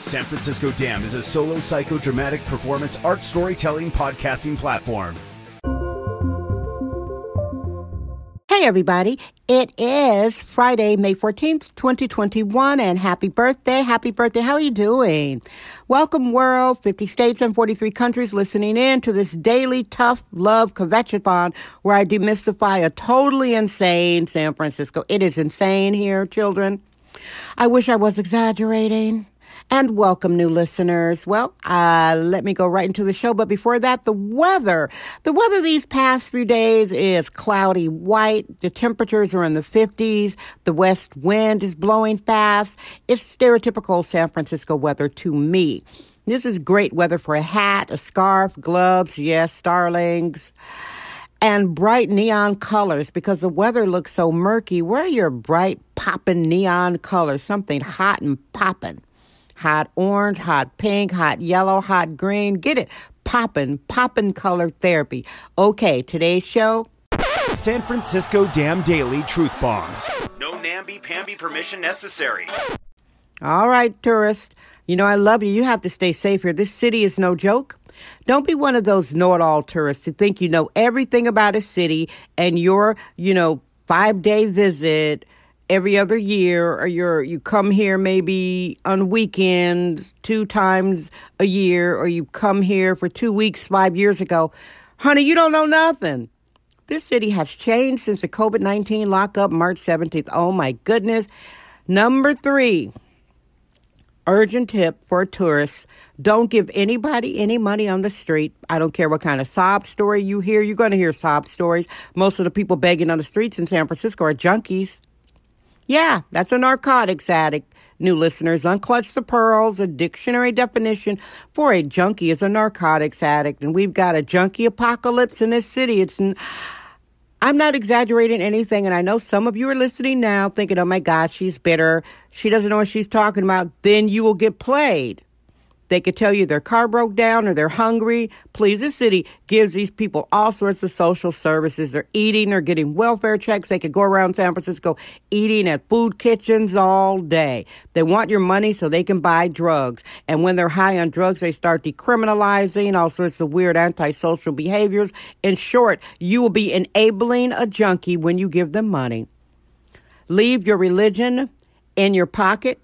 San 0.00 0.24
Francisco 0.24 0.70
Dam 0.72 1.04
is 1.04 1.14
a 1.14 1.22
solo 1.22 1.56
psychodramatic 1.56 2.44
performance 2.46 2.98
art 3.04 3.22
storytelling 3.22 3.92
podcasting 3.92 4.56
platform. 4.56 5.14
Hey 8.48 8.66
everybody, 8.66 9.18
it 9.46 9.72
is 9.78 10.40
Friday, 10.40 10.96
May 10.96 11.14
14th, 11.14 11.74
2021 11.76 12.80
and 12.80 12.98
happy 12.98 13.28
birthday, 13.28 13.82
happy 13.82 14.10
birthday. 14.10 14.40
How 14.40 14.54
are 14.54 14.60
you 14.60 14.70
doing? 14.70 15.42
Welcome 15.86 16.32
world, 16.32 16.82
50 16.82 17.06
states 17.06 17.40
and 17.40 17.54
43 17.54 17.90
countries 17.90 18.34
listening 18.34 18.76
in 18.76 19.00
to 19.02 19.12
this 19.12 19.32
daily 19.32 19.84
tough 19.84 20.22
love 20.32 20.74
convention 20.74 21.22
where 21.82 21.94
I 21.94 22.04
demystify 22.04 22.84
a 22.84 22.90
totally 22.90 23.54
insane 23.54 24.26
San 24.26 24.54
Francisco. 24.54 25.04
It 25.08 25.22
is 25.22 25.38
insane 25.38 25.94
here, 25.94 26.26
children. 26.26 26.82
I 27.56 27.66
wish 27.66 27.88
I 27.88 27.96
was 27.96 28.18
exaggerating. 28.18 29.26
And 29.70 29.96
welcome, 29.96 30.36
new 30.36 30.48
listeners. 30.48 31.26
Well, 31.26 31.54
uh, 31.64 32.16
let 32.18 32.44
me 32.44 32.54
go 32.54 32.66
right 32.66 32.86
into 32.86 33.04
the 33.04 33.12
show. 33.12 33.34
But 33.34 33.48
before 33.48 33.78
that, 33.78 34.04
the 34.04 34.12
weather. 34.12 34.90
The 35.22 35.32
weather 35.32 35.60
these 35.62 35.86
past 35.86 36.30
few 36.30 36.44
days 36.44 36.92
is 36.92 37.30
cloudy 37.30 37.88
white. 37.88 38.60
The 38.60 38.70
temperatures 38.70 39.34
are 39.34 39.44
in 39.44 39.54
the 39.54 39.62
50s. 39.62 40.36
The 40.64 40.72
west 40.72 41.16
wind 41.16 41.62
is 41.62 41.74
blowing 41.74 42.18
fast. 42.18 42.78
It's 43.08 43.22
stereotypical 43.36 44.04
San 44.04 44.28
Francisco 44.28 44.76
weather 44.76 45.08
to 45.08 45.34
me. 45.34 45.82
This 46.26 46.44
is 46.44 46.58
great 46.58 46.92
weather 46.92 47.18
for 47.18 47.34
a 47.34 47.42
hat, 47.42 47.90
a 47.90 47.96
scarf, 47.96 48.52
gloves, 48.60 49.18
yes, 49.18 49.52
starlings 49.52 50.52
and 51.42 51.74
bright 51.74 52.10
neon 52.10 52.56
colors 52.56 53.10
because 53.10 53.40
the 53.40 53.48
weather 53.48 53.86
looks 53.86 54.12
so 54.12 54.30
murky. 54.30 54.82
Wear 54.82 55.06
your 55.06 55.30
bright 55.30 55.80
popping 55.94 56.42
neon 56.42 56.98
colors, 56.98 57.42
something 57.42 57.80
hot 57.80 58.20
and 58.20 58.38
popping. 58.52 59.00
Hot 59.60 59.90
orange, 59.94 60.38
hot 60.38 60.78
pink, 60.78 61.12
hot 61.12 61.42
yellow, 61.42 61.82
hot 61.82 62.16
green. 62.16 62.54
Get 62.54 62.78
it? 62.78 62.88
Poppin', 63.24 63.76
poppin' 63.88 64.32
color 64.32 64.70
therapy. 64.70 65.26
Okay, 65.58 66.00
today's 66.00 66.44
show. 66.44 66.86
San 67.54 67.82
Francisco 67.82 68.46
Dam 68.46 68.80
Daily 68.80 69.22
Truth 69.24 69.52
Bombs. 69.60 70.08
No 70.38 70.58
namby-pamby 70.58 71.36
permission 71.36 71.82
necessary. 71.82 72.48
All 73.42 73.68
right, 73.68 74.02
tourists. 74.02 74.54
You 74.86 74.96
know 74.96 75.04
I 75.04 75.16
love 75.16 75.42
you. 75.42 75.52
You 75.52 75.64
have 75.64 75.82
to 75.82 75.90
stay 75.90 76.14
safe 76.14 76.40
here. 76.40 76.54
This 76.54 76.72
city 76.72 77.04
is 77.04 77.18
no 77.18 77.34
joke. 77.34 77.78
Don't 78.24 78.46
be 78.46 78.54
one 78.54 78.76
of 78.76 78.84
those 78.84 79.14
know 79.14 79.34
it 79.34 79.42
all 79.42 79.62
tourists 79.62 80.06
who 80.06 80.12
think 80.12 80.40
you 80.40 80.48
know 80.48 80.70
everything 80.74 81.26
about 81.26 81.54
a 81.54 81.60
city 81.60 82.08
and 82.38 82.58
your, 82.58 82.96
you 83.16 83.34
know, 83.34 83.60
five 83.86 84.22
day 84.22 84.46
visit 84.46 85.26
every 85.70 85.96
other 85.96 86.16
year 86.16 86.74
or 86.74 86.86
you're 86.86 87.22
you 87.22 87.38
come 87.38 87.70
here 87.70 87.96
maybe 87.96 88.76
on 88.84 89.08
weekends 89.08 90.12
two 90.22 90.44
times 90.44 91.12
a 91.38 91.44
year 91.44 91.96
or 91.96 92.08
you 92.08 92.24
come 92.26 92.60
here 92.60 92.96
for 92.96 93.08
2 93.08 93.32
weeks 93.32 93.68
5 93.68 93.96
years 93.96 94.20
ago 94.20 94.50
honey 94.98 95.22
you 95.22 95.34
don't 95.34 95.52
know 95.52 95.66
nothing 95.66 96.28
this 96.88 97.04
city 97.04 97.30
has 97.30 97.48
changed 97.48 98.02
since 98.02 98.20
the 98.20 98.28
COVID-19 98.28 99.06
lockup 99.06 99.52
March 99.52 99.78
17th 99.78 100.28
oh 100.32 100.50
my 100.50 100.72
goodness 100.82 101.28
number 101.86 102.34
3 102.34 102.92
urgent 104.26 104.70
tip 104.70 104.98
for 105.06 105.24
tourists 105.24 105.86
don't 106.20 106.50
give 106.50 106.68
anybody 106.74 107.38
any 107.38 107.56
money 107.56 107.88
on 107.88 108.02
the 108.02 108.10
street. 108.10 108.54
I 108.68 108.78
don't 108.78 108.92
care 108.92 109.08
what 109.08 109.22
kind 109.22 109.40
of 109.40 109.48
sob 109.48 109.86
story 109.86 110.22
you 110.22 110.40
hear. 110.40 110.60
You're 110.60 110.76
going 110.76 110.90
to 110.90 110.96
hear 110.98 111.14
sob 111.14 111.46
stories. 111.46 111.88
Most 112.14 112.38
of 112.38 112.44
the 112.44 112.50
people 112.50 112.76
begging 112.76 113.08
on 113.08 113.16
the 113.16 113.24
streets 113.24 113.58
in 113.58 113.66
San 113.66 113.86
Francisco 113.86 114.24
are 114.24 114.34
junkies. 114.34 115.00
Yeah, 115.90 116.20
that's 116.30 116.52
a 116.52 116.58
narcotics 116.58 117.28
addict. 117.28 117.74
New 117.98 118.14
listeners, 118.14 118.62
unclutch 118.62 119.12
the 119.12 119.22
pearls. 119.22 119.80
A 119.80 119.88
dictionary 119.88 120.52
definition 120.52 121.18
for 121.52 121.72
a 121.72 121.82
junkie 121.82 122.30
is 122.30 122.42
a 122.42 122.48
narcotics 122.48 123.24
addict, 123.24 123.60
and 123.60 123.74
we've 123.74 123.92
got 123.92 124.14
a 124.14 124.22
junkie 124.22 124.66
apocalypse 124.66 125.42
in 125.42 125.50
this 125.50 125.66
city. 125.66 126.00
It's. 126.00 126.20
I'm 127.42 127.56
not 127.56 127.74
exaggerating 127.74 128.40
anything, 128.40 128.86
and 128.86 128.94
I 128.94 129.02
know 129.02 129.18
some 129.18 129.48
of 129.48 129.56
you 129.56 129.68
are 129.68 129.74
listening 129.74 130.20
now 130.20 130.48
thinking, 130.48 130.78
oh 130.78 130.84
my 130.84 131.00
God, 131.00 131.32
she's 131.32 131.58
bitter. 131.58 132.04
She 132.30 132.50
doesn't 132.50 132.70
know 132.70 132.76
what 132.76 132.86
she's 132.86 133.08
talking 133.08 133.42
about. 133.42 133.72
Then 133.82 134.08
you 134.08 134.22
will 134.22 134.34
get 134.34 134.60
played. 134.60 135.24
They 135.90 136.00
could 136.00 136.16
tell 136.16 136.32
you 136.32 136.46
their 136.46 136.60
car 136.60 136.86
broke 136.88 137.14
down 137.16 137.48
or 137.48 137.52
they're 137.52 137.68
hungry. 137.68 138.30
Please, 138.52 138.80
the 138.80 138.92
city 138.92 139.26
gives 139.48 139.72
these 139.72 139.90
people 139.90 140.28
all 140.30 140.52
sorts 140.52 140.82
of 140.84 140.92
social 140.92 141.32
services. 141.32 141.92
They're 141.92 142.06
eating, 142.12 142.50
they're 142.50 142.60
getting 142.60 142.94
welfare 142.94 143.36
checks. 143.36 143.68
They 143.68 143.80
could 143.80 143.92
go 143.92 144.02
around 144.02 144.36
San 144.36 144.54
Francisco 144.54 144.96
eating 145.32 145.68
at 145.68 145.86
food 145.88 146.18
kitchens 146.18 146.76
all 146.76 147.18
day. 147.18 147.66
They 147.94 148.04
want 148.04 148.30
your 148.30 148.40
money 148.40 148.72
so 148.72 148.88
they 148.88 149.02
can 149.02 149.18
buy 149.18 149.48
drugs. 149.48 150.04
And 150.28 150.44
when 150.44 150.54
they're 150.54 150.68
high 150.68 150.96
on 150.98 151.10
drugs, 151.10 151.40
they 151.40 151.52
start 151.52 151.82
decriminalizing 151.82 152.96
all 152.96 153.10
sorts 153.10 153.40
of 153.40 153.52
weird 153.52 153.76
antisocial 153.76 154.52
behaviors. 154.52 155.12
In 155.42 155.56
short, 155.56 156.00
you 156.20 156.40
will 156.40 156.50
be 156.50 156.72
enabling 156.72 157.52
a 157.52 157.66
junkie 157.66 158.16
when 158.16 158.38
you 158.38 158.48
give 158.48 158.70
them 158.72 158.88
money. 158.88 159.26
Leave 160.28 160.68
your 160.68 160.76
religion 160.76 161.50
in 161.96 162.14
your 162.14 162.26
pocket 162.26 162.80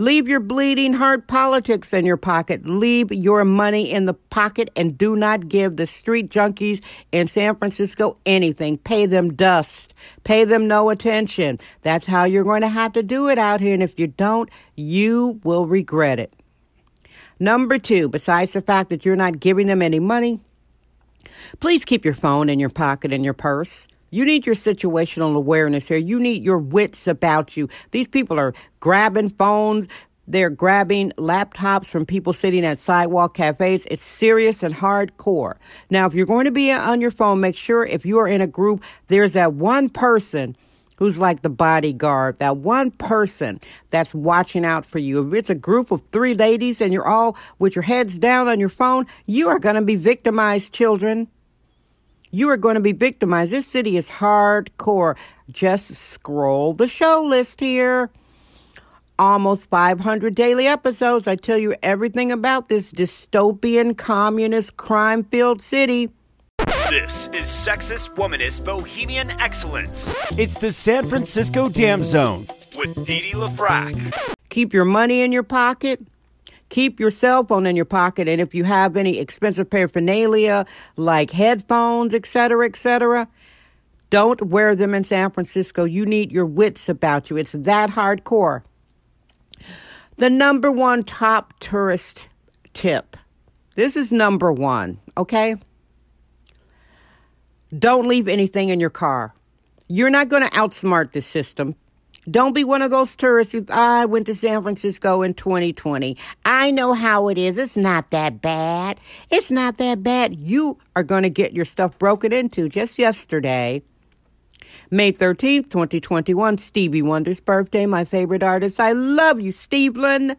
Leave 0.00 0.26
your 0.26 0.40
bleeding 0.40 0.94
heart 0.94 1.26
politics 1.26 1.92
in 1.92 2.06
your 2.06 2.16
pocket. 2.16 2.64
Leave 2.66 3.12
your 3.12 3.44
money 3.44 3.92
in 3.92 4.06
the 4.06 4.14
pocket 4.14 4.70
and 4.74 4.96
do 4.96 5.14
not 5.14 5.46
give 5.46 5.76
the 5.76 5.86
street 5.86 6.30
junkies 6.30 6.80
in 7.12 7.28
San 7.28 7.54
Francisco 7.54 8.16
anything. 8.24 8.78
Pay 8.78 9.04
them 9.04 9.34
dust. 9.34 9.92
Pay 10.24 10.44
them 10.44 10.66
no 10.66 10.88
attention. 10.88 11.58
That's 11.82 12.06
how 12.06 12.24
you're 12.24 12.44
going 12.44 12.62
to 12.62 12.68
have 12.68 12.94
to 12.94 13.02
do 13.02 13.28
it 13.28 13.36
out 13.36 13.60
here. 13.60 13.74
And 13.74 13.82
if 13.82 13.98
you 13.98 14.06
don't, 14.06 14.48
you 14.74 15.38
will 15.44 15.66
regret 15.66 16.18
it. 16.18 16.32
Number 17.38 17.78
two, 17.78 18.08
besides 18.08 18.54
the 18.54 18.62
fact 18.62 18.88
that 18.88 19.04
you're 19.04 19.16
not 19.16 19.38
giving 19.38 19.66
them 19.66 19.82
any 19.82 20.00
money, 20.00 20.40
please 21.58 21.84
keep 21.84 22.06
your 22.06 22.14
phone 22.14 22.48
in 22.48 22.58
your 22.58 22.70
pocket 22.70 23.12
and 23.12 23.22
your 23.22 23.34
purse. 23.34 23.86
You 24.10 24.24
need 24.24 24.46
your 24.46 24.54
situational 24.54 25.36
awareness 25.36 25.88
here. 25.88 25.98
You 25.98 26.18
need 26.18 26.42
your 26.42 26.58
wits 26.58 27.06
about 27.06 27.56
you. 27.56 27.68
These 27.92 28.08
people 28.08 28.38
are 28.38 28.54
grabbing 28.80 29.30
phones. 29.30 29.88
They're 30.26 30.50
grabbing 30.50 31.10
laptops 31.12 31.86
from 31.86 32.06
people 32.06 32.32
sitting 32.32 32.64
at 32.64 32.78
sidewalk 32.78 33.34
cafes. 33.34 33.84
It's 33.90 34.02
serious 34.02 34.62
and 34.62 34.74
hardcore. 34.74 35.56
Now, 35.90 36.06
if 36.06 36.14
you're 36.14 36.26
going 36.26 36.44
to 36.44 36.52
be 36.52 36.70
on 36.70 37.00
your 37.00 37.10
phone, 37.10 37.40
make 37.40 37.56
sure 37.56 37.84
if 37.84 38.06
you 38.06 38.18
are 38.18 38.28
in 38.28 38.40
a 38.40 38.46
group, 38.46 38.82
there's 39.08 39.32
that 39.32 39.54
one 39.54 39.88
person 39.88 40.56
who's 40.98 41.18
like 41.18 41.42
the 41.42 41.48
bodyguard, 41.48 42.38
that 42.38 42.58
one 42.58 42.90
person 42.90 43.58
that's 43.88 44.14
watching 44.14 44.64
out 44.64 44.84
for 44.84 44.98
you. 44.98 45.26
If 45.26 45.34
it's 45.34 45.50
a 45.50 45.54
group 45.54 45.90
of 45.90 46.02
three 46.12 46.34
ladies 46.34 46.80
and 46.80 46.92
you're 46.92 47.08
all 47.08 47.36
with 47.58 47.74
your 47.74 47.82
heads 47.82 48.18
down 48.18 48.48
on 48.48 48.60
your 48.60 48.68
phone, 48.68 49.06
you 49.26 49.48
are 49.48 49.58
going 49.58 49.76
to 49.76 49.82
be 49.82 49.96
victimized, 49.96 50.74
children. 50.74 51.28
You 52.32 52.48
are 52.50 52.56
going 52.56 52.76
to 52.76 52.80
be 52.80 52.92
victimized. 52.92 53.50
This 53.50 53.66
city 53.66 53.96
is 53.96 54.08
hardcore. 54.08 55.16
Just 55.50 55.92
scroll 55.94 56.74
the 56.74 56.86
show 56.86 57.24
list 57.24 57.58
here. 57.58 58.10
Almost 59.18 59.66
500 59.66 60.34
daily 60.34 60.66
episodes. 60.66 61.26
I 61.26 61.34
tell 61.34 61.58
you 61.58 61.74
everything 61.82 62.30
about 62.30 62.68
this 62.68 62.92
dystopian, 62.92 63.96
communist, 63.98 64.76
crime 64.76 65.24
filled 65.24 65.60
city. 65.60 66.10
This 66.88 67.26
is 67.28 67.46
sexist, 67.46 68.14
womanist, 68.14 68.64
bohemian 68.64 69.30
excellence. 69.32 70.14
It's 70.38 70.58
the 70.58 70.72
San 70.72 71.08
Francisco 71.08 71.68
Dam 71.68 72.04
Zone 72.04 72.46
with 72.76 72.94
Didi 73.06 73.32
LaFrac. 73.32 74.34
Keep 74.50 74.72
your 74.72 74.84
money 74.84 75.22
in 75.22 75.32
your 75.32 75.42
pocket. 75.42 76.00
Keep 76.70 76.98
your 76.98 77.10
cell 77.10 77.44
phone 77.44 77.66
in 77.66 77.76
your 77.76 77.84
pocket, 77.84 78.28
and 78.28 78.40
if 78.40 78.54
you 78.54 78.64
have 78.64 78.96
any 78.96 79.18
expensive 79.18 79.68
paraphernalia 79.68 80.64
like 80.96 81.32
headphones, 81.32 82.14
etc., 82.14 82.64
etc., 82.66 83.28
don't 84.08 84.42
wear 84.42 84.74
them 84.74 84.94
in 84.94 85.04
San 85.04 85.30
Francisco. 85.30 85.84
You 85.84 86.04
need 86.06 86.32
your 86.32 86.46
wits 86.46 86.88
about 86.88 87.30
you. 87.30 87.36
It's 87.36 87.52
that 87.52 87.90
hardcore. 87.90 88.62
The 90.16 90.30
number 90.30 90.70
one 90.70 91.04
top 91.04 91.54
tourist 91.60 92.28
tip. 92.72 93.16
This 93.76 93.96
is 93.96 94.12
number 94.12 94.52
one, 94.52 94.98
okay? 95.16 95.56
Don't 97.76 98.08
leave 98.08 98.26
anything 98.26 98.68
in 98.68 98.80
your 98.80 98.90
car. 98.90 99.32
You're 99.86 100.10
not 100.10 100.28
going 100.28 100.42
to 100.42 100.50
outsmart 100.50 101.12
the 101.12 101.22
system. 101.22 101.76
Don't 102.28 102.52
be 102.52 102.64
one 102.64 102.82
of 102.82 102.90
those 102.90 103.16
tourists 103.16 103.52
who, 103.52 103.64
oh, 103.68 104.00
I 104.00 104.04
went 104.04 104.26
to 104.26 104.34
San 104.34 104.62
Francisco 104.62 105.22
in 105.22 105.34
2020. 105.34 106.16
I 106.44 106.70
know 106.70 106.92
how 106.92 107.28
it 107.28 107.38
is. 107.38 107.56
It's 107.56 107.76
not 107.76 108.10
that 108.10 108.42
bad. 108.42 109.00
It's 109.30 109.50
not 109.50 109.78
that 109.78 110.02
bad. 110.02 110.34
You 110.38 110.78
are 110.94 111.02
going 111.02 111.22
to 111.22 111.30
get 111.30 111.54
your 111.54 111.64
stuff 111.64 111.98
broken 111.98 112.32
into 112.32 112.68
just 112.68 112.98
yesterday. 112.98 113.82
May 114.90 115.12
13th, 115.12 115.70
2021, 115.70 116.58
Stevie 116.58 117.02
Wonder's 117.02 117.40
birthday, 117.40 117.86
my 117.86 118.04
favorite 118.04 118.42
artist. 118.42 118.80
I 118.80 118.92
love 118.92 119.40
you, 119.40 119.52
Steveland 119.52 120.36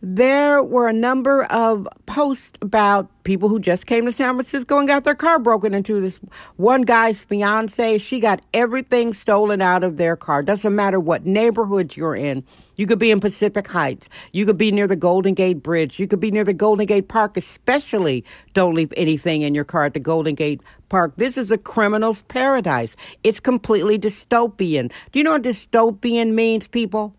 there 0.00 0.62
were 0.62 0.88
a 0.88 0.92
number 0.92 1.42
of 1.44 1.88
posts 2.06 2.56
about 2.62 3.10
people 3.24 3.48
who 3.48 3.58
just 3.58 3.86
came 3.86 4.06
to 4.06 4.12
San 4.12 4.34
Francisco 4.34 4.78
and 4.78 4.86
got 4.86 5.02
their 5.02 5.14
car 5.14 5.40
broken 5.40 5.74
into. 5.74 6.00
This 6.00 6.20
one 6.56 6.82
guy's 6.82 7.22
fiance, 7.22 7.98
she 7.98 8.20
got 8.20 8.40
everything 8.54 9.12
stolen 9.12 9.60
out 9.60 9.82
of 9.82 9.96
their 9.96 10.14
car. 10.14 10.42
Doesn't 10.42 10.74
matter 10.74 11.00
what 11.00 11.26
neighborhood 11.26 11.96
you're 11.96 12.14
in. 12.14 12.44
You 12.76 12.86
could 12.86 13.00
be 13.00 13.10
in 13.10 13.18
Pacific 13.18 13.66
Heights. 13.66 14.08
You 14.32 14.46
could 14.46 14.56
be 14.56 14.70
near 14.70 14.86
the 14.86 14.94
Golden 14.94 15.34
Gate 15.34 15.64
Bridge. 15.64 15.98
You 15.98 16.06
could 16.06 16.20
be 16.20 16.30
near 16.30 16.44
the 16.44 16.54
Golden 16.54 16.86
Gate 16.86 17.08
Park, 17.08 17.36
especially 17.36 18.24
don't 18.54 18.74
leave 18.74 18.92
anything 18.96 19.42
in 19.42 19.52
your 19.52 19.64
car 19.64 19.84
at 19.84 19.94
the 19.94 20.00
Golden 20.00 20.36
Gate 20.36 20.60
Park. 20.88 21.14
This 21.16 21.36
is 21.36 21.50
a 21.50 21.58
criminal's 21.58 22.22
paradise. 22.22 22.94
It's 23.24 23.40
completely 23.40 23.98
dystopian. 23.98 24.92
Do 25.10 25.18
you 25.18 25.24
know 25.24 25.32
what 25.32 25.42
dystopian 25.42 26.34
means, 26.34 26.68
people? 26.68 27.16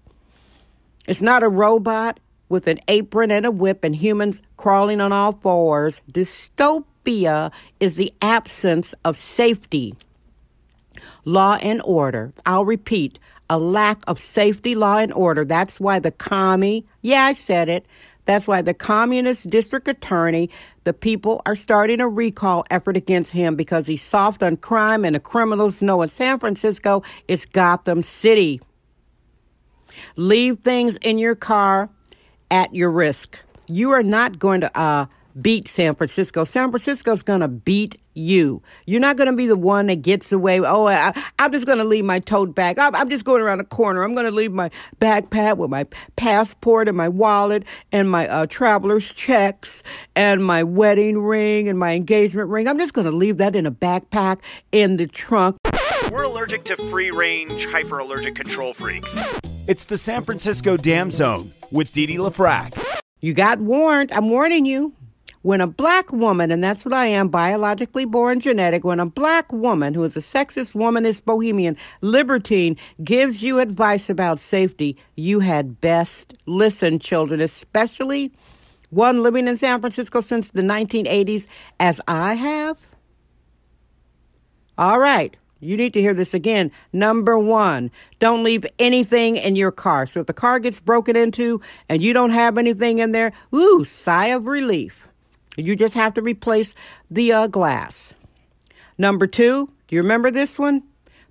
It's 1.08 1.22
not 1.22 1.44
a 1.44 1.50
robot 1.50 2.22
with 2.50 2.68
an 2.68 2.80
apron 2.88 3.32
and 3.32 3.46
a 3.46 3.52
whip 3.52 3.84
and 3.84 3.96
humans 3.96 4.42
crawling 4.58 5.00
on 5.00 5.14
all 5.14 5.34
fours. 5.34 6.02
Dystopia 6.12 7.52
is 7.80 7.96
the 7.96 8.12
absence 8.22 8.94
of 9.06 9.18
safety, 9.18 9.96
law, 11.24 11.58
and 11.62 11.82
order. 11.86 12.34
I'll 12.46 12.66
repeat 12.66 13.20
a 13.50 13.58
lack 13.58 14.02
of 14.08 14.20
safety, 14.20 14.76
law, 14.76 14.98
and 14.98 15.14
order. 15.14 15.46
That's 15.46 15.80
why 15.80 16.00
the 16.00 16.12
commie, 16.12 16.86
yeah, 17.02 17.24
I 17.24 17.34
said 17.34 17.70
it. 17.70 17.86
That's 18.26 18.48
why 18.48 18.62
the 18.62 18.76
communist 18.76 19.50
district 19.50 19.88
attorney, 19.88 20.52
the 20.84 20.94
people 20.94 21.42
are 21.48 21.56
starting 21.56 22.00
a 22.00 22.08
recall 22.08 22.64
effort 22.70 22.96
against 22.96 23.32
him 23.32 23.56
because 23.56 23.88
he's 23.88 24.04
soft 24.04 24.44
on 24.44 24.58
crime 24.58 25.04
and 25.04 25.16
the 25.16 25.20
criminals 25.20 25.82
know 25.82 26.04
in 26.04 26.10
San 26.10 26.38
Francisco 26.38 27.02
it's 27.28 27.48
Gotham 27.48 28.04
City. 28.04 28.62
Leave 30.16 30.60
things 30.60 30.96
in 30.98 31.18
your 31.18 31.34
car 31.34 31.90
at 32.52 32.74
your 32.74 32.92
risk. 32.92 33.44
You 33.68 33.92
are 33.92 34.04
not 34.04 34.40
going 34.40 34.62
to 34.62 34.80
uh, 34.80 35.06
beat 35.40 35.68
San 35.68 35.96
Francisco. 35.96 36.44
San 36.44 36.72
Francisco's 36.72 37.24
going 37.24 37.42
to 37.42 37.48
beat 37.48 38.00
you. 38.14 38.62
You're 38.86 39.00
not 39.00 39.18
going 39.18 39.30
to 39.30 39.36
be 39.36 39.48
the 39.48 39.56
one 39.56 39.88
that 39.88 40.02
gets 40.02 40.32
away. 40.32 40.60
Oh, 40.60 40.88
I, 40.88 41.14
am 41.38 41.52
just 41.52 41.66
going 41.66 41.78
to 41.78 41.84
leave 41.84 42.04
my 42.04 42.20
tote 42.20 42.54
bag. 42.56 42.80
I'm, 42.80 42.96
I'm 42.96 43.10
just 43.10 43.26
going 43.26 43.42
around 43.42 43.60
the 43.60 43.64
corner. 43.64 44.04
I'm 44.04 44.14
going 44.14 44.26
to 44.26 44.32
leave 44.32 44.52
my 44.52 44.70
backpack 45.00 45.58
with 45.58 45.70
my 45.70 45.86
passport 46.16 46.88
and 46.88 46.98
my 46.98 47.08
wallet 47.10 47.64
and 47.92 48.10
my 48.10 48.28
uh, 48.28 48.46
traveler's 48.48 49.14
checks 49.14 49.84
and 50.16 50.44
my 50.44 50.64
wedding 50.64 51.20
ring 51.20 51.68
and 51.68 51.80
my 51.80 51.94
engagement 51.94 52.50
ring. 52.50 52.68
I'm 52.68 52.78
just 52.78 52.94
going 52.94 53.10
to 53.10 53.16
leave 53.16 53.38
that 53.38 53.56
in 53.56 53.66
a 53.66 53.72
backpack 53.72 54.40
in 54.72 54.98
the 54.98 55.08
trunk. 55.08 55.58
We're 56.12 56.24
allergic 56.24 56.64
to 56.66 56.76
free 56.76 57.12
range, 57.12 57.68
hyper 57.68 58.00
allergic 58.00 58.34
control 58.34 58.74
freaks. 58.74 59.20
It's 59.68 59.86
the 59.86 59.98
San 59.98 60.24
Francisco 60.24 60.76
Dam 60.76 61.12
Zone 61.12 61.54
with 61.72 61.94
Dee 61.94 62.08
Dee 62.08 62.18
LaFrac. 62.18 63.02
You 63.22 63.36
got 63.36 63.60
warned. 63.60 64.12
I'm 64.12 64.28
warning 64.28 64.66
you. 64.66 64.94
When 65.44 65.62
a 65.62 65.68
black 65.68 66.12
woman, 66.12 66.52
and 66.52 66.64
that's 66.64 66.84
what 66.84 66.94
I 66.94 67.06
am, 67.06 67.30
biologically 67.30 68.06
born 68.06 68.40
genetic, 68.40 68.84
when 68.84 69.00
a 69.00 69.06
black 69.06 69.54
woman 69.54 69.94
who 69.94 70.04
is 70.04 70.18
a 70.18 70.20
sexist, 70.20 70.74
womanist, 70.74 71.26
bohemian, 71.26 71.78
libertine 72.02 72.76
gives 73.04 73.44
you 73.44 73.60
advice 73.60 74.10
about 74.10 74.40
safety, 74.40 74.98
you 75.16 75.42
had 75.42 75.80
best 75.80 76.34
listen, 76.48 76.98
children, 76.98 77.40
especially 77.40 78.32
one 78.90 79.22
living 79.22 79.48
in 79.48 79.56
San 79.58 79.80
Francisco 79.80 80.22
since 80.22 80.50
the 80.50 80.64
1980s, 80.64 81.46
as 81.80 82.02
I 82.08 82.34
have. 82.34 82.78
All 84.78 85.00
right. 85.00 85.38
You 85.60 85.76
need 85.76 85.94
to 85.94 86.02
hear 86.02 86.14
this 86.14 86.34
again. 86.34 86.72
Number 86.94 87.38
one, 87.38 87.92
don't 88.20 88.44
leave 88.44 88.66
anything 88.78 89.36
in 89.36 89.56
your 89.56 89.72
car. 89.72 90.06
So 90.06 90.22
if 90.22 90.28
the 90.28 90.34
car 90.34 90.60
gets 90.60 90.80
broken 90.80 91.16
into 91.16 91.62
and 91.88 92.02
you 92.02 92.14
don't 92.14 92.30
have 92.30 92.58
anything 92.58 93.00
in 93.00 93.12
there, 93.12 93.34
ooh, 93.54 93.84
sigh 93.84 94.28
of 94.28 94.48
relief. 94.48 95.08
You 95.58 95.76
just 95.76 95.96
have 95.96 96.14
to 96.14 96.22
replace 96.22 96.74
the 97.12 97.34
uh, 97.34 97.48
glass. 97.48 98.14
Number 98.98 99.28
two, 99.28 99.68
do 99.88 99.96
you 99.96 100.02
remember 100.02 100.32
this 100.32 100.58
one? 100.58 100.84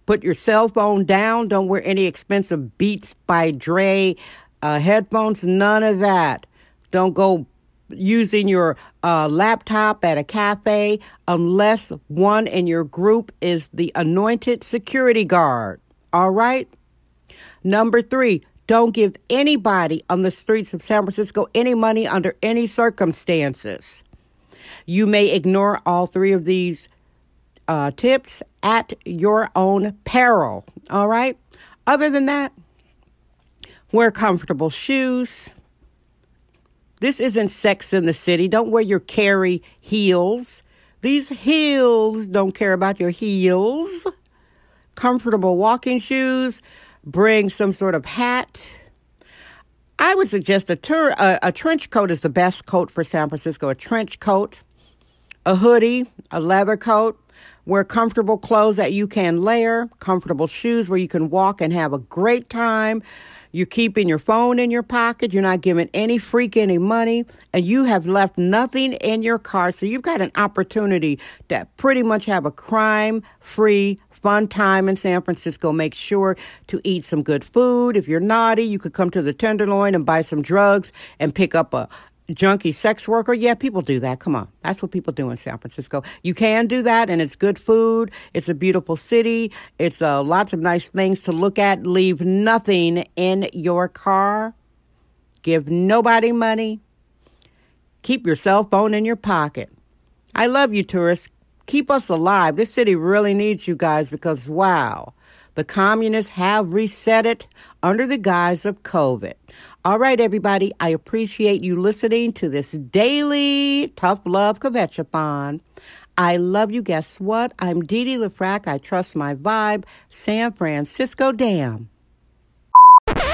Put 0.05 0.23
your 0.23 0.35
cell 0.35 0.69
phone 0.69 1.05
down. 1.05 1.49
Don't 1.49 1.69
wear 1.69 1.83
any 1.85 2.05
expensive 2.05 2.77
Beats 2.79 3.15
by 3.27 3.51
Dre 3.51 4.17
uh, 4.63 4.81
headphones. 4.81 5.45
None 5.45 5.83
of 5.83 6.01
that. 6.01 6.47
Don't 6.91 7.13
go 7.13 7.47
using 7.91 8.49
your 8.49 8.77
uh, 9.03 9.29
laptop 9.29 10.05
at 10.05 10.19
a 10.19 10.25
cafe 10.25 10.99
unless 11.27 11.91
one 12.09 12.47
in 12.47 12.67
your 12.67 12.85
group 12.85 13.33
is 13.41 13.69
the 13.73 13.93
anointed 13.95 14.63
security 14.63 15.25
guard. 15.25 15.81
All 16.13 16.31
right? 16.31 16.69
Number 17.65 18.03
three, 18.03 18.43
don't 18.67 18.93
give 18.93 19.17
anybody 19.31 20.03
on 20.11 20.23
the 20.23 20.31
streets 20.31 20.73
of 20.75 20.83
San 20.83 21.03
Francisco 21.03 21.47
any 21.55 21.75
money 21.75 22.07
under 22.07 22.37
any 22.43 22.67
circumstances. 22.67 24.03
You 24.85 25.07
may 25.07 25.31
ignore 25.31 25.81
all 25.87 26.07
three 26.07 26.33
of 26.33 26.45
these 26.45 26.89
uh, 27.67 27.91
tips 27.93 28.43
at 28.63 28.93
your 29.05 29.51
own 29.57 29.93
peril. 30.05 30.65
All 30.91 31.09
right? 31.09 31.39
Other 31.87 32.11
than 32.11 32.27
that, 32.27 32.53
wear 33.93 34.11
comfortable 34.11 34.71
shoes 34.71 35.51
this 37.01 37.21
isn't 37.21 37.49
sex 37.49 37.93
in 37.93 38.05
the 38.07 38.13
city. 38.13 38.49
Don't 38.49 38.71
wear 38.71 38.83
your 38.83 39.01
Carrie 39.01 39.63
heels. 39.81 40.63
These 41.01 41.29
heels 41.29 42.27
don't 42.27 42.53
care 42.53 42.73
about 42.73 42.99
your 42.99 43.11
heels. 43.11 44.07
Comfortable 44.97 45.57
walking 45.57 46.01
shoes. 46.01 46.61
Bring 47.05 47.49
some 47.51 47.73
sort 47.73 47.95
of 47.95 48.05
hat. 48.05 48.71
I 49.99 50.15
would 50.15 50.29
suggest 50.29 50.71
a, 50.71 50.77
tur- 50.77 51.15
a, 51.19 51.39
a 51.43 51.53
trench 51.53 51.91
coat 51.91 52.11
is 52.11 52.21
the 52.21 52.29
best 52.29 52.67
coat 52.67 52.91
for 52.91 53.05
San 53.05 53.29
Francisco. 53.29 53.69
A 53.69 53.75
trench 53.75 54.21
coat, 54.21 54.61
a 55.45 55.57
hoodie, 55.57 56.07
a 56.31 56.41
leather 56.41 56.77
coat. 56.77 57.19
Wear 57.69 57.85
comfortable 57.85 58.39
clothes 58.39 58.77
that 58.77 58.95
you 58.95 59.07
can 59.07 59.43
layer, 59.43 59.91
comfortable 60.01 60.47
shoes 60.47 60.89
where 60.89 60.99
you 60.99 61.07
can 61.07 61.29
walk 61.29 61.61
and 61.61 61.71
have 61.71 61.93
a 61.93 61.99
great 61.99 62.49
time. 62.49 63.03
You're 63.53 63.67
keeping 63.67 64.09
your 64.09 64.19
phone 64.19 64.59
in 64.59 64.71
your 64.71 64.83
pocket. 64.83 65.35
You're 65.35 65.43
not 65.43 65.61
giving 65.61 65.91
any 65.93 66.17
freak 66.17 66.57
any 66.57 66.79
money. 66.79 67.27
And 67.53 67.67
you 67.67 67.85
have 67.85 68.07
left 68.07 68.39
nothing 68.39 68.95
in 68.95 69.23
your 69.23 69.39
car. 69.39 69.71
So 69.71 69.85
you've 69.85 70.01
got 70.01 70.23
an 70.23 70.33
opportunity 70.37 71.21
to 71.51 71.69
pretty 71.77 72.03
much 72.03 72.25
have 72.25 72.47
a 72.47 72.51
crime 72.51 73.23
free 73.39 74.01
fun 74.09 74.49
time 74.49 74.89
in 74.89 74.97
San 74.97 75.21
Francisco. 75.23 75.71
Make 75.71 75.95
sure 75.95 76.37
to 76.69 76.81
eat 76.85 77.05
some 77.05 77.23
good 77.23 77.45
food. 77.45 77.97
If 77.99 78.09
you're 78.09 78.19
naughty, 78.19 78.63
you 78.63 78.79
could 78.79 78.95
come 78.95 79.11
to 79.11 79.21
the 79.21 79.33
Tenderloin 79.35 79.95
and 79.95 80.07
buy 80.07 80.23
some 80.23 80.41
drugs 80.41 80.91
and 81.19 81.35
pick 81.35 81.55
up 81.55 81.75
a 81.75 81.89
junkie 82.33 82.73
sex 82.73 83.09
worker. 83.09 83.33
Yeah, 83.33 83.55
people 83.55 83.83
do 83.83 84.01
that. 84.01 84.21
Come 84.21 84.37
on. 84.37 84.49
That's 84.63 84.83
what 84.83 84.91
people 84.91 85.13
do 85.13 85.31
in 85.31 85.37
San 85.37 85.59
Francisco. 85.59 86.03
You 86.23 86.35
can 86.35 86.67
do 86.67 86.83
that, 86.83 87.11
and 87.11 87.23
it's 87.23 87.37
good 87.37 87.59
food. 87.59 88.11
It's 88.35 88.49
a 88.49 88.55
beautiful 88.55 88.97
city. 88.97 89.53
It's 89.79 90.03
uh, 90.03 90.23
lots 90.23 90.53
of 90.53 90.61
nice 90.61 90.89
things 90.89 91.23
to 91.25 91.33
look 91.33 91.59
at. 91.59 91.87
Leave 91.87 92.21
nothing 92.21 93.07
in 93.17 93.49
your 93.53 93.89
car. 93.89 94.55
Give 95.43 95.69
nobody 95.69 96.33
money. 96.33 96.81
Keep 98.03 98.27
your 98.27 98.37
cell 98.37 98.65
phone 98.65 98.95
in 98.95 99.05
your 99.05 99.17
pocket. 99.17 99.71
I 100.35 100.47
love 100.47 100.73
you, 100.75 100.85
tourists. 100.85 101.29
Keep 101.67 101.91
us 101.91 102.09
alive. 102.09 102.57
This 102.57 102.73
city 102.73 102.95
really 102.95 103.35
needs 103.35 103.69
you 103.69 103.77
guys 103.77 104.09
because, 104.09 104.49
wow, 104.49 105.13
the 105.59 105.65
communists 105.65 106.31
have 106.35 106.73
reset 106.73 107.27
it 107.27 107.49
under 107.83 108.07
the 108.07 108.17
guise 108.17 108.65
of 108.65 108.85
COVID. 108.85 109.35
All 109.85 109.99
right, 109.99 110.21
everybody, 110.21 110.73
I 110.79 110.91
appreciate 110.91 111.65
you 111.65 111.81
listening 111.81 112.33
to 112.35 112.49
this 112.49 112.71
daily 112.71 113.93
Tough 113.97 114.21
Love 114.25 114.61
Kvetchathon. 114.61 115.59
I 116.17 116.37
love 116.37 116.71
you. 116.71 116.81
Guess 116.81 117.19
what? 117.19 117.55
I'm 117.59 117.83
Dee 117.83 118.05
Dee 118.05 118.19
LaFrac. 118.19 118.69
I 118.69 118.79
trust 118.79 119.17
my 119.17 119.35
vibe. 119.35 119.83
San 120.13 120.53
Francisco 120.53 121.33
Dam. 121.33 121.91